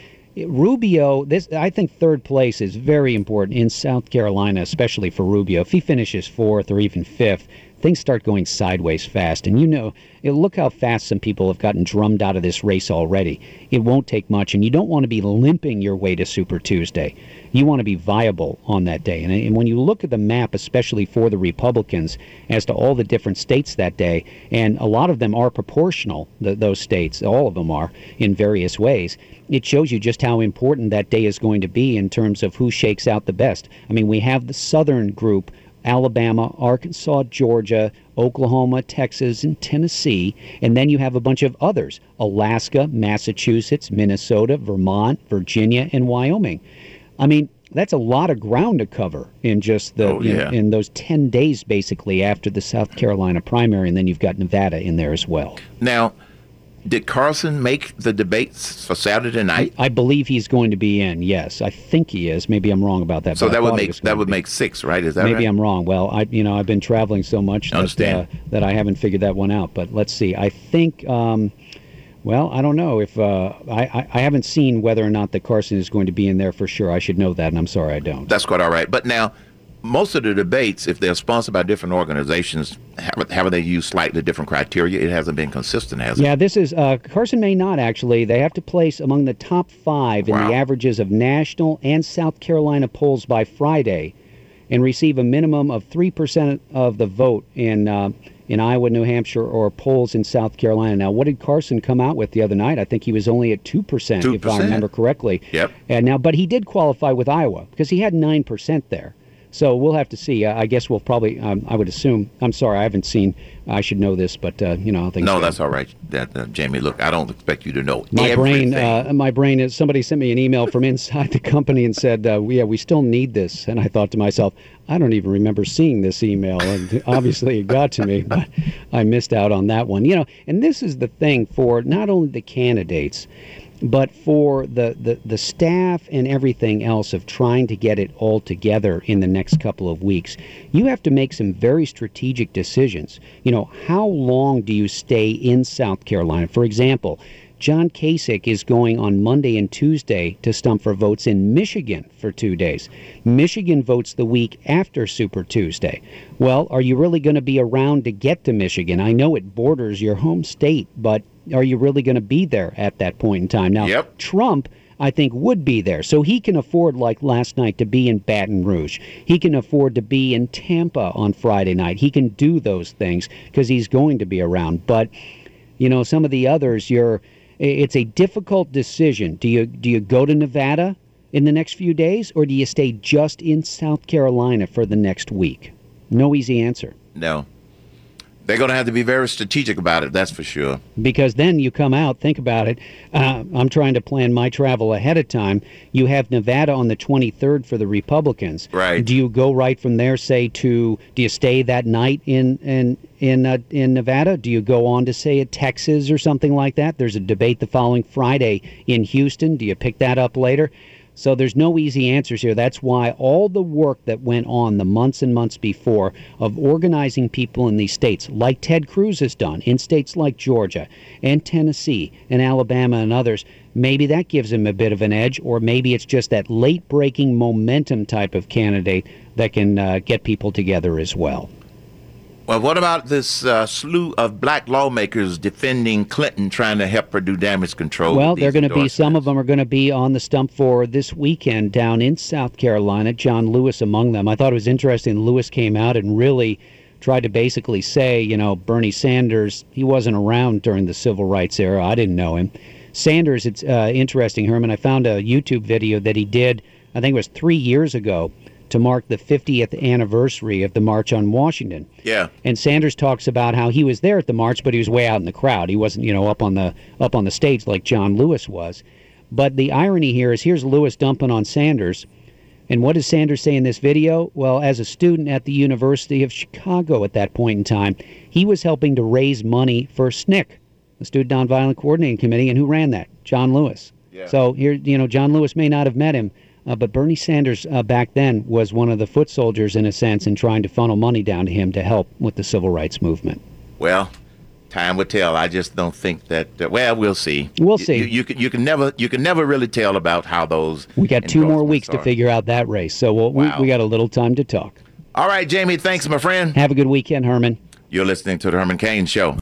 Rubio, 0.46 1.24
this 1.24 1.48
I 1.52 1.70
think 1.70 1.90
third 1.92 2.24
place 2.24 2.60
is 2.60 2.76
very 2.76 3.14
important 3.14 3.56
in 3.58 3.70
South 3.70 4.10
Carolina, 4.10 4.62
especially 4.62 5.10
for 5.10 5.24
Rubio. 5.24 5.60
If 5.60 5.72
he 5.72 5.80
finishes 5.80 6.26
fourth 6.26 6.70
or 6.70 6.80
even 6.80 7.04
fifth, 7.04 7.48
things 7.80 7.98
start 7.98 8.22
going 8.22 8.46
sideways 8.46 9.06
fast. 9.06 9.46
And 9.46 9.60
you 9.60 9.66
know, 9.66 9.94
look 10.22 10.56
how 10.56 10.68
fast 10.68 11.06
some 11.06 11.20
people 11.20 11.48
have 11.48 11.58
gotten 11.58 11.84
drummed 11.84 12.22
out 12.22 12.36
of 12.36 12.42
this 12.42 12.62
race 12.62 12.90
already. 12.90 13.40
It 13.70 13.80
won't 13.80 14.06
take 14.06 14.28
much, 14.28 14.54
and 14.54 14.64
you 14.64 14.70
don't 14.70 14.88
want 14.88 15.04
to 15.04 15.08
be 15.08 15.20
limping 15.20 15.82
your 15.82 15.96
way 15.96 16.14
to 16.14 16.26
Super 16.26 16.58
Tuesday. 16.58 17.14
You 17.52 17.66
want 17.66 17.80
to 17.80 17.84
be 17.84 17.94
viable 17.94 18.58
on 18.64 18.84
that 18.84 19.02
day. 19.02 19.24
And, 19.24 19.32
and 19.32 19.56
when 19.56 19.66
you 19.66 19.80
look 19.80 20.04
at 20.04 20.10
the 20.10 20.18
map, 20.18 20.54
especially 20.54 21.04
for 21.04 21.30
the 21.30 21.38
Republicans, 21.38 22.18
as 22.48 22.64
to 22.66 22.72
all 22.72 22.94
the 22.94 23.04
different 23.04 23.38
states 23.38 23.74
that 23.76 23.96
day, 23.96 24.24
and 24.50 24.78
a 24.78 24.86
lot 24.86 25.10
of 25.10 25.18
them 25.18 25.34
are 25.34 25.50
proportional, 25.50 26.28
those 26.40 26.80
states, 26.80 27.22
all 27.22 27.48
of 27.48 27.54
them 27.54 27.70
are 27.70 27.90
in 28.18 28.34
various 28.34 28.78
ways, 28.78 29.16
it 29.48 29.64
shows 29.66 29.90
you 29.90 29.98
just 29.98 30.22
how 30.22 30.40
important 30.40 30.90
that 30.90 31.10
day 31.10 31.24
is 31.24 31.38
going 31.38 31.60
to 31.60 31.68
be 31.68 31.96
in 31.96 32.08
terms 32.08 32.42
of 32.42 32.54
who 32.54 32.70
shakes 32.70 33.08
out 33.08 33.26
the 33.26 33.32
best. 33.32 33.68
I 33.88 33.92
mean, 33.92 34.06
we 34.06 34.20
have 34.20 34.46
the 34.46 34.54
southern 34.54 35.10
group 35.10 35.50
Alabama, 35.84 36.54
Arkansas, 36.58 37.24
Georgia, 37.24 37.92
Oklahoma, 38.18 38.82
Texas, 38.82 39.44
and 39.44 39.60
Tennessee. 39.60 40.34
And 40.62 40.76
then 40.76 40.88
you 40.88 40.98
have 40.98 41.14
a 41.14 41.20
bunch 41.20 41.42
of 41.42 41.56
others 41.60 42.00
Alaska, 42.18 42.88
Massachusetts, 42.88 43.90
Minnesota, 43.90 44.56
Vermont, 44.56 45.20
Virginia, 45.28 45.88
and 45.92 46.06
Wyoming. 46.06 46.60
I 47.18 47.26
mean, 47.26 47.48
that's 47.72 47.92
a 47.92 47.98
lot 47.98 48.30
of 48.30 48.40
ground 48.40 48.80
to 48.80 48.86
cover 48.86 49.28
in 49.42 49.60
just 49.60 49.96
the 49.96 50.08
oh, 50.08 50.20
yeah. 50.20 50.44
know, 50.44 50.50
in 50.50 50.70
those 50.70 50.88
10 50.90 51.30
days 51.30 51.62
basically 51.62 52.22
after 52.22 52.50
the 52.50 52.60
South 52.60 52.96
Carolina 52.96 53.40
primary 53.40 53.88
and 53.88 53.96
then 53.96 54.06
you've 54.06 54.18
got 54.18 54.38
Nevada 54.38 54.80
in 54.80 54.96
there 54.96 55.12
as 55.12 55.28
well. 55.28 55.58
Now, 55.80 56.12
did 56.86 57.06
Carson 57.06 57.62
make 57.62 57.96
the 57.98 58.12
debates 58.12 58.86
for 58.86 58.94
Saturday 58.94 59.42
night? 59.42 59.74
I, 59.78 59.86
I, 59.86 59.88
believe 59.88 60.26
he's 60.26 60.48
going 60.48 60.70
to 60.70 60.76
be 60.76 61.00
in. 61.00 61.22
Yes, 61.22 61.60
I 61.60 61.70
think 61.70 62.10
he 62.10 62.30
is. 62.30 62.48
Maybe 62.48 62.70
I'm 62.70 62.82
wrong 62.82 63.02
about 63.02 63.24
that. 63.24 63.38
So 63.38 63.48
that 63.48 63.62
would 63.62 63.74
make 63.74 63.94
that 63.96 64.16
would 64.16 64.28
make 64.28 64.46
six, 64.46 64.82
right? 64.82 65.04
Is 65.04 65.14
that 65.14 65.24
maybe 65.24 65.34
right? 65.36 65.46
I'm 65.46 65.60
wrong. 65.60 65.84
Well, 65.84 66.10
I 66.10 66.26
you 66.30 66.42
know 66.42 66.54
I've 66.54 66.66
been 66.66 66.80
traveling 66.80 67.22
so 67.22 67.42
much 67.42 67.70
that 67.70 68.00
uh, 68.00 68.26
that 68.48 68.62
I 68.62 68.72
haven't 68.72 68.96
figured 68.96 69.20
that 69.20 69.36
one 69.36 69.50
out. 69.50 69.74
But 69.74 69.92
let's 69.92 70.12
see. 70.12 70.34
I 70.34 70.48
think. 70.48 71.08
Um, 71.08 71.52
well, 72.22 72.50
I 72.52 72.60
don't 72.60 72.76
know 72.76 73.00
if 73.00 73.18
uh, 73.18 73.54
I, 73.70 74.06
I 74.12 74.20
haven't 74.20 74.44
seen 74.44 74.82
whether 74.82 75.02
or 75.02 75.08
not 75.08 75.32
that 75.32 75.42
Carson 75.42 75.78
is 75.78 75.88
going 75.88 76.04
to 76.04 76.12
be 76.12 76.28
in 76.28 76.36
there 76.36 76.52
for 76.52 76.66
sure. 76.66 76.90
I 76.90 76.98
should 76.98 77.18
know 77.18 77.32
that, 77.32 77.48
and 77.48 77.56
I'm 77.56 77.66
sorry 77.66 77.94
I 77.94 77.98
don't. 77.98 78.28
That's 78.28 78.44
quite 78.44 78.60
all 78.60 78.68
right. 78.68 78.90
But 78.90 79.06
now, 79.06 79.32
most 79.82 80.14
of 80.14 80.22
the 80.22 80.34
debates, 80.34 80.86
if 80.86 81.00
they're 81.00 81.14
sponsored 81.14 81.54
by 81.54 81.62
different 81.62 81.94
organizations, 81.94 82.78
have, 82.98 83.30
have 83.30 83.50
they 83.50 83.60
used 83.60 83.88
slightly 83.88 84.22
different 84.22 84.48
criteria? 84.48 85.00
It 85.00 85.10
hasn't 85.10 85.36
been 85.36 85.50
consistent, 85.50 86.02
has 86.02 86.20
it? 86.20 86.24
Yeah, 86.24 86.36
this 86.36 86.56
is 86.56 86.72
uh, 86.72 86.98
Carson 86.98 87.40
may 87.40 87.54
not 87.54 87.78
actually. 87.78 88.24
They 88.24 88.40
have 88.40 88.52
to 88.54 88.62
place 88.62 89.00
among 89.00 89.24
the 89.24 89.34
top 89.34 89.70
five 89.70 90.28
in 90.28 90.34
wow. 90.34 90.48
the 90.48 90.54
averages 90.54 90.98
of 90.98 91.10
national 91.10 91.80
and 91.82 92.04
South 92.04 92.40
Carolina 92.40 92.88
polls 92.88 93.24
by 93.24 93.44
Friday, 93.44 94.14
and 94.68 94.82
receive 94.82 95.18
a 95.18 95.24
minimum 95.24 95.70
of 95.70 95.84
three 95.84 96.10
percent 96.10 96.60
of 96.72 96.98
the 96.98 97.06
vote 97.06 97.44
in. 97.54 97.88
Uh, 97.88 98.10
in 98.48 98.58
Iowa, 98.58 98.90
New 98.90 99.04
Hampshire, 99.04 99.46
or 99.46 99.70
polls 99.70 100.12
in 100.16 100.24
South 100.24 100.56
Carolina. 100.56 100.96
Now, 100.96 101.12
what 101.12 101.26
did 101.26 101.38
Carson 101.38 101.80
come 101.80 102.00
out 102.00 102.16
with 102.16 102.32
the 102.32 102.42
other 102.42 102.56
night? 102.56 102.80
I 102.80 102.84
think 102.84 103.04
he 103.04 103.12
was 103.12 103.28
only 103.28 103.52
at 103.52 103.64
two 103.64 103.80
percent, 103.80 104.24
if 104.24 104.44
I 104.44 104.58
remember 104.58 104.88
correctly. 104.88 105.40
Yep. 105.52 105.70
And 105.88 106.04
now, 106.04 106.18
but 106.18 106.34
he 106.34 106.48
did 106.48 106.66
qualify 106.66 107.12
with 107.12 107.28
Iowa 107.28 107.68
because 107.70 107.90
he 107.90 108.00
had 108.00 108.12
nine 108.12 108.42
percent 108.42 108.90
there. 108.90 109.14
So 109.52 109.74
we'll 109.74 109.94
have 109.94 110.08
to 110.10 110.16
see. 110.16 110.46
I 110.46 110.66
guess 110.66 110.88
we'll 110.88 111.00
probably. 111.00 111.40
Um, 111.40 111.64
I 111.68 111.76
would 111.76 111.88
assume. 111.88 112.30
I'm 112.40 112.52
sorry, 112.52 112.78
I 112.78 112.82
haven't 112.84 113.04
seen. 113.04 113.34
I 113.66 113.80
should 113.80 113.98
know 113.98 114.14
this, 114.16 114.36
but 114.36 114.60
uh, 114.62 114.72
you 114.72 114.92
know, 114.92 115.06
I 115.06 115.10
think. 115.10 115.26
No, 115.26 115.40
that's 115.40 115.60
all 115.60 115.68
right. 115.68 115.92
That 116.10 116.36
uh, 116.36 116.46
Jamie, 116.46 116.80
look, 116.80 117.02
I 117.02 117.10
don't 117.10 117.30
expect 117.30 117.66
you 117.66 117.72
to 117.72 117.82
know 117.82 118.06
my 118.12 118.28
everything. 118.28 118.70
brain. 118.70 119.08
Uh, 119.08 119.12
my 119.12 119.30
brain 119.30 119.58
is. 119.60 119.74
Somebody 119.74 120.02
sent 120.02 120.20
me 120.20 120.30
an 120.30 120.38
email 120.38 120.66
from 120.66 120.84
inside 120.92 121.32
the 121.32 121.40
company 121.40 121.84
and 121.84 121.94
said, 121.94 122.26
uh, 122.26 122.40
"Yeah, 122.42 122.64
we 122.64 122.76
still 122.76 123.02
need 123.02 123.34
this." 123.34 123.66
And 123.66 123.80
I 123.80 123.84
thought 123.84 124.10
to 124.12 124.18
myself, 124.18 124.54
I 124.88 124.98
don't 124.98 125.12
even 125.12 125.30
remember 125.30 125.64
seeing 125.64 126.00
this 126.00 126.22
email, 126.22 126.60
and 126.60 127.02
obviously 127.06 127.58
it 127.58 127.66
got 127.66 127.92
to 127.92 128.06
me, 128.06 128.22
but 128.26 128.48
I 128.92 129.02
missed 129.02 129.32
out 129.32 129.50
on 129.52 129.66
that 129.66 129.88
one. 129.88 130.04
You 130.04 130.16
know, 130.16 130.26
and 130.46 130.62
this 130.62 130.82
is 130.82 130.98
the 130.98 131.08
thing 131.08 131.46
for 131.46 131.82
not 131.82 132.08
only 132.08 132.28
the 132.28 132.42
candidates 132.42 133.26
but 133.82 134.10
for 134.10 134.66
the, 134.66 134.96
the, 135.00 135.18
the 135.24 135.38
staff 135.38 136.02
and 136.12 136.28
everything 136.28 136.84
else 136.84 137.12
of 137.12 137.26
trying 137.26 137.66
to 137.68 137.76
get 137.76 137.98
it 137.98 138.10
all 138.16 138.40
together 138.40 139.02
in 139.06 139.20
the 139.20 139.26
next 139.26 139.60
couple 139.60 139.88
of 139.88 140.02
weeks, 140.02 140.36
you 140.72 140.86
have 140.86 141.02
to 141.02 141.10
make 141.10 141.32
some 141.32 141.54
very 141.54 141.86
strategic 141.86 142.52
decisions. 142.52 143.20
You 143.42 143.52
know, 143.52 143.70
how 143.86 144.06
long 144.06 144.62
do 144.62 144.72
you 144.72 144.88
stay 144.88 145.30
in 145.30 145.64
South 145.64 146.04
Carolina? 146.04 146.48
For 146.48 146.64
example, 146.64 147.18
John 147.60 147.90
Kasich 147.90 148.46
is 148.46 148.64
going 148.64 148.98
on 148.98 149.22
Monday 149.22 149.58
and 149.58 149.70
Tuesday 149.70 150.38
to 150.40 150.50
stump 150.50 150.80
for 150.80 150.94
votes 150.94 151.26
in 151.26 151.52
Michigan 151.52 152.08
for 152.16 152.32
two 152.32 152.56
days. 152.56 152.88
Michigan 153.22 153.82
votes 153.82 154.14
the 154.14 154.24
week 154.24 154.58
after 154.64 155.06
Super 155.06 155.44
Tuesday. 155.44 156.00
Well, 156.38 156.66
are 156.70 156.80
you 156.80 156.96
really 156.96 157.20
going 157.20 157.34
to 157.34 157.42
be 157.42 157.60
around 157.60 158.04
to 158.04 158.12
get 158.12 158.44
to 158.44 158.54
Michigan? 158.54 158.98
I 158.98 159.12
know 159.12 159.34
it 159.34 159.54
borders 159.54 160.00
your 160.00 160.14
home 160.14 160.42
state, 160.42 160.88
but 160.96 161.22
are 161.52 161.62
you 161.62 161.76
really 161.76 162.00
going 162.00 162.14
to 162.14 162.22
be 162.22 162.46
there 162.46 162.72
at 162.78 162.96
that 162.96 163.18
point 163.18 163.42
in 163.42 163.48
time? 163.48 163.74
Now, 163.74 163.84
yep. 163.84 164.16
Trump 164.16 164.70
I 164.98 165.10
think 165.10 165.32
would 165.34 165.64
be 165.64 165.80
there. 165.80 166.02
So 166.02 166.20
he 166.20 166.40
can 166.40 166.56
afford, 166.56 166.94
like 166.94 167.22
last 167.22 167.56
night, 167.56 167.78
to 167.78 167.86
be 167.86 168.08
in 168.08 168.18
Baton 168.18 168.64
Rouge. 168.64 169.00
He 169.24 169.38
can 169.38 169.54
afford 169.54 169.94
to 169.94 170.02
be 170.02 170.34
in 170.34 170.48
Tampa 170.48 171.12
on 171.14 171.32
Friday 171.32 171.74
night. 171.74 171.98
He 171.98 172.10
can 172.10 172.28
do 172.28 172.60
those 172.60 172.92
things 172.92 173.28
because 173.46 173.68
he's 173.68 173.88
going 173.88 174.18
to 174.18 174.26
be 174.26 174.42
around. 174.42 174.86
But 174.86 175.08
you 175.78 175.88
know, 175.88 176.02
some 176.02 176.26
of 176.26 176.30
the 176.30 176.46
others, 176.46 176.90
you're 176.90 177.22
it's 177.60 177.94
a 177.94 178.04
difficult 178.04 178.72
decision. 178.72 179.34
Do 179.36 179.48
you 179.48 179.66
do 179.66 179.90
you 179.90 180.00
go 180.00 180.24
to 180.24 180.34
Nevada 180.34 180.96
in 181.32 181.44
the 181.44 181.52
next 181.52 181.74
few 181.74 181.94
days, 181.94 182.32
or 182.34 182.46
do 182.46 182.54
you 182.54 182.66
stay 182.66 182.92
just 182.92 183.42
in 183.42 183.62
South 183.62 184.06
Carolina 184.06 184.66
for 184.66 184.86
the 184.86 184.96
next 184.96 185.30
week? 185.30 185.72
No 186.10 186.34
easy 186.34 186.60
answer. 186.60 186.94
No. 187.14 187.46
They're 188.46 188.58
going 188.58 188.70
to 188.70 188.74
have 188.74 188.86
to 188.86 188.92
be 188.92 189.02
very 189.02 189.28
strategic 189.28 189.78
about 189.78 190.02
it, 190.02 190.12
that's 190.12 190.30
for 190.30 190.42
sure. 190.42 190.80
Because 191.00 191.34
then 191.34 191.58
you 191.60 191.70
come 191.70 191.94
out, 191.94 192.18
think 192.20 192.38
about 192.38 192.66
it. 192.68 192.78
Uh, 193.12 193.44
I'm 193.54 193.68
trying 193.68 193.94
to 193.94 194.00
plan 194.00 194.32
my 194.32 194.50
travel 194.50 194.92
ahead 194.92 195.16
of 195.18 195.28
time. 195.28 195.62
You 195.92 196.06
have 196.06 196.30
Nevada 196.30 196.72
on 196.72 196.88
the 196.88 196.96
23rd 196.96 197.64
for 197.64 197.78
the 197.78 197.86
Republicans. 197.86 198.68
Right. 198.72 199.04
Do 199.04 199.14
you 199.14 199.28
go 199.28 199.52
right 199.52 199.78
from 199.78 199.98
there, 199.98 200.16
say 200.16 200.48
to? 200.48 200.98
Do 201.14 201.22
you 201.22 201.28
stay 201.28 201.62
that 201.62 201.86
night 201.86 202.22
in 202.26 202.58
in 202.58 202.96
in 203.20 203.46
uh, 203.46 203.58
in 203.70 203.94
Nevada? 203.94 204.36
Do 204.36 204.50
you 204.50 204.60
go 204.60 204.86
on 204.86 205.04
to 205.04 205.12
say 205.12 205.40
at 205.40 205.52
Texas 205.52 206.10
or 206.10 206.18
something 206.18 206.54
like 206.54 206.74
that? 206.74 206.98
There's 206.98 207.16
a 207.16 207.20
debate 207.20 207.60
the 207.60 207.66
following 207.66 208.02
Friday 208.02 208.62
in 208.86 209.04
Houston. 209.04 209.56
Do 209.56 209.64
you 209.64 209.74
pick 209.74 209.98
that 209.98 210.18
up 210.18 210.36
later? 210.36 210.70
So 211.20 211.34
there's 211.34 211.54
no 211.54 211.78
easy 211.78 212.08
answers 212.08 212.40
here. 212.40 212.54
That's 212.54 212.82
why 212.82 213.10
all 213.18 213.50
the 213.50 213.60
work 213.60 214.02
that 214.06 214.22
went 214.22 214.46
on 214.46 214.78
the 214.78 214.86
months 214.86 215.20
and 215.20 215.34
months 215.34 215.58
before 215.58 216.14
of 216.38 216.58
organizing 216.58 217.28
people 217.28 217.68
in 217.68 217.76
these 217.76 217.92
states, 217.92 218.30
like 218.30 218.62
Ted 218.62 218.88
Cruz 218.88 219.20
has 219.20 219.34
done 219.34 219.60
in 219.66 219.76
states 219.76 220.16
like 220.16 220.38
Georgia 220.38 220.88
and 221.22 221.44
Tennessee 221.44 222.10
and 222.30 222.40
Alabama 222.40 222.96
and 222.96 223.12
others, 223.12 223.44
maybe 223.74 224.06
that 224.06 224.28
gives 224.28 224.50
him 224.50 224.66
a 224.66 224.72
bit 224.72 224.92
of 224.92 225.02
an 225.02 225.12
edge, 225.12 225.38
or 225.44 225.60
maybe 225.60 225.92
it's 225.92 226.06
just 226.06 226.30
that 226.30 226.48
late 226.48 226.88
breaking 226.88 227.36
momentum 227.36 228.06
type 228.06 228.34
of 228.34 228.48
candidate 228.48 229.06
that 229.36 229.52
can 229.52 229.78
uh, 229.78 229.98
get 229.98 230.24
people 230.24 230.50
together 230.50 230.98
as 230.98 231.14
well. 231.14 231.50
Well, 232.50 232.58
what 232.58 232.76
about 232.76 233.06
this 233.06 233.44
uh, 233.44 233.64
slew 233.64 234.12
of 234.18 234.40
black 234.40 234.68
lawmakers 234.68 235.38
defending 235.38 236.04
Clinton, 236.04 236.50
trying 236.50 236.78
to 236.78 236.88
help 236.88 237.12
her 237.12 237.20
do 237.20 237.36
damage 237.36 237.76
control? 237.76 238.16
Well, 238.16 238.34
they're 238.34 238.50
going 238.50 238.68
to 238.68 238.74
be, 238.74 238.88
some 238.88 239.14
of 239.14 239.22
them 239.22 239.38
are 239.38 239.44
going 239.44 239.60
to 239.60 239.64
be 239.64 239.92
on 239.92 240.14
the 240.14 240.18
stump 240.18 240.50
for 240.50 240.84
this 240.84 241.12
weekend 241.12 241.70
down 241.70 242.02
in 242.02 242.16
South 242.16 242.56
Carolina. 242.56 243.12
John 243.12 243.52
Lewis 243.52 243.80
among 243.80 244.10
them. 244.10 244.26
I 244.26 244.34
thought 244.34 244.52
it 244.52 244.54
was 244.54 244.66
interesting. 244.66 245.20
Lewis 245.20 245.48
came 245.48 245.76
out 245.76 245.96
and 245.96 246.18
really 246.18 246.58
tried 246.98 247.22
to 247.22 247.28
basically 247.28 247.80
say, 247.80 248.20
you 248.20 248.36
know, 248.36 248.56
Bernie 248.56 248.90
Sanders, 248.90 249.64
he 249.70 249.84
wasn't 249.84 250.16
around 250.16 250.62
during 250.62 250.86
the 250.86 250.94
civil 250.94 251.26
rights 251.26 251.60
era. 251.60 251.86
I 251.86 251.94
didn't 251.94 252.16
know 252.16 252.34
him. 252.34 252.50
Sanders, 252.92 253.46
it's 253.46 253.62
uh, 253.62 253.92
interesting, 253.94 254.44
Herman. 254.46 254.72
I 254.72 254.76
found 254.76 255.06
a 255.06 255.22
YouTube 255.22 255.62
video 255.62 256.00
that 256.00 256.16
he 256.16 256.24
did, 256.24 256.62
I 256.96 257.00
think 257.00 257.12
it 257.12 257.14
was 257.14 257.28
three 257.28 257.54
years 257.54 257.94
ago 257.94 258.32
to 258.70 258.78
mark 258.78 259.06
the 259.08 259.16
50th 259.16 259.80
anniversary 259.82 260.62
of 260.62 260.74
the 260.74 260.80
March 260.80 261.12
on 261.12 261.32
Washington. 261.32 261.86
Yeah. 262.02 262.28
And 262.44 262.58
Sanders 262.58 262.94
talks 262.94 263.28
about 263.28 263.54
how 263.54 263.68
he 263.68 263.84
was 263.84 264.00
there 264.00 264.18
at 264.18 264.26
the 264.26 264.32
march, 264.32 264.64
but 264.64 264.74
he 264.74 264.78
was 264.78 264.90
way 264.90 265.06
out 265.06 265.20
in 265.20 265.26
the 265.26 265.32
crowd. 265.32 265.68
He 265.68 265.76
wasn't, 265.76 266.06
you 266.06 266.12
know, 266.12 266.28
up 266.28 266.42
on 266.42 266.54
the 266.54 266.74
up 267.00 267.14
on 267.14 267.24
the 267.24 267.30
stage 267.30 267.66
like 267.66 267.84
John 267.84 268.16
Lewis 268.16 268.48
was. 268.48 268.82
But 269.32 269.56
the 269.56 269.70
irony 269.72 270.12
here 270.12 270.32
is 270.32 270.42
here's 270.42 270.64
Lewis 270.64 270.96
dumping 270.96 271.30
on 271.30 271.44
Sanders. 271.44 272.06
And 272.68 272.82
what 272.82 272.94
does 272.94 273.06
Sanders 273.06 273.42
say 273.42 273.56
in 273.56 273.64
this 273.64 273.78
video? 273.78 274.30
Well, 274.34 274.60
as 274.60 274.78
a 274.78 274.84
student 274.84 275.28
at 275.28 275.44
the 275.44 275.52
University 275.52 276.22
of 276.22 276.32
Chicago 276.32 277.02
at 277.02 277.14
that 277.14 277.34
point 277.34 277.58
in 277.58 277.64
time, 277.64 277.96
he 278.30 278.44
was 278.44 278.62
helping 278.62 278.94
to 278.94 279.02
raise 279.02 279.42
money 279.42 279.88
for 279.92 280.10
SNCC, 280.10 280.46
the 281.00 281.04
Student 281.04 281.50
Nonviolent 281.50 281.76
Coordinating 281.76 282.16
Committee, 282.16 282.48
and 282.48 282.56
who 282.56 282.66
ran 282.66 282.90
that? 282.90 283.08
John 283.24 283.52
Lewis. 283.52 283.92
Yeah. 284.12 284.26
So 284.26 284.52
here, 284.52 284.72
you 284.72 284.96
know, 284.96 285.08
John 285.08 285.32
Lewis 285.32 285.56
may 285.56 285.68
not 285.68 285.86
have 285.86 285.96
met 285.96 286.14
him, 286.14 286.30
uh, 286.70 286.76
but 286.76 286.92
Bernie 286.92 287.16
Sanders 287.16 287.66
uh, 287.72 287.82
back 287.82 288.14
then 288.14 288.46
was 288.46 288.72
one 288.72 288.88
of 288.90 289.00
the 289.00 289.06
foot 289.06 289.28
soldiers, 289.28 289.74
in 289.74 289.86
a 289.86 289.92
sense, 289.92 290.26
in 290.26 290.36
trying 290.36 290.62
to 290.62 290.68
funnel 290.68 290.94
money 290.94 291.22
down 291.22 291.46
to 291.46 291.52
him 291.52 291.72
to 291.72 291.82
help 291.82 292.08
with 292.20 292.36
the 292.36 292.44
civil 292.44 292.70
rights 292.70 293.02
movement. 293.02 293.42
Well, 293.80 294.08
time 294.68 294.96
will 294.96 295.04
tell. 295.04 295.34
I 295.34 295.48
just 295.48 295.74
don't 295.74 295.94
think 295.94 296.28
that. 296.28 296.48
Uh, 296.60 296.68
well, 296.70 296.94
we'll 296.94 297.16
see. 297.16 297.50
We'll 297.58 297.76
see. 297.78 297.96
You, 297.96 298.04
you, 298.04 298.24
can 298.24 298.38
you 298.38 298.50
can 298.50 298.62
never 298.62 298.92
you 298.96 299.08
can 299.08 299.20
never 299.20 299.44
really 299.44 299.66
tell 299.66 299.96
about 299.96 300.24
how 300.26 300.46
those. 300.46 300.86
We 300.96 301.08
got 301.08 301.26
two 301.28 301.44
more 301.44 301.64
weeks 301.64 301.88
are. 301.88 301.92
to 301.92 302.02
figure 302.02 302.28
out 302.28 302.46
that 302.46 302.68
race, 302.68 302.94
so 302.94 303.12
we'll, 303.12 303.32
Wow. 303.32 303.56
we, 303.56 303.62
we 303.62 303.66
got 303.66 303.80
a 303.80 303.84
little 303.84 304.08
time 304.08 304.36
to 304.36 304.44
talk. 304.44 304.78
All 305.16 305.26
right, 305.26 305.48
Jamie. 305.48 305.76
Thanks, 305.76 306.08
my 306.08 306.18
friend. 306.18 306.54
Have 306.54 306.70
a 306.70 306.74
good 306.76 306.86
weekend, 306.86 307.26
Herman. 307.26 307.58
You're 307.88 308.04
listening 308.04 308.38
to 308.38 308.50
the 308.52 308.56
Herman 308.58 308.78
Cain 308.78 309.06
Show. 309.06 309.32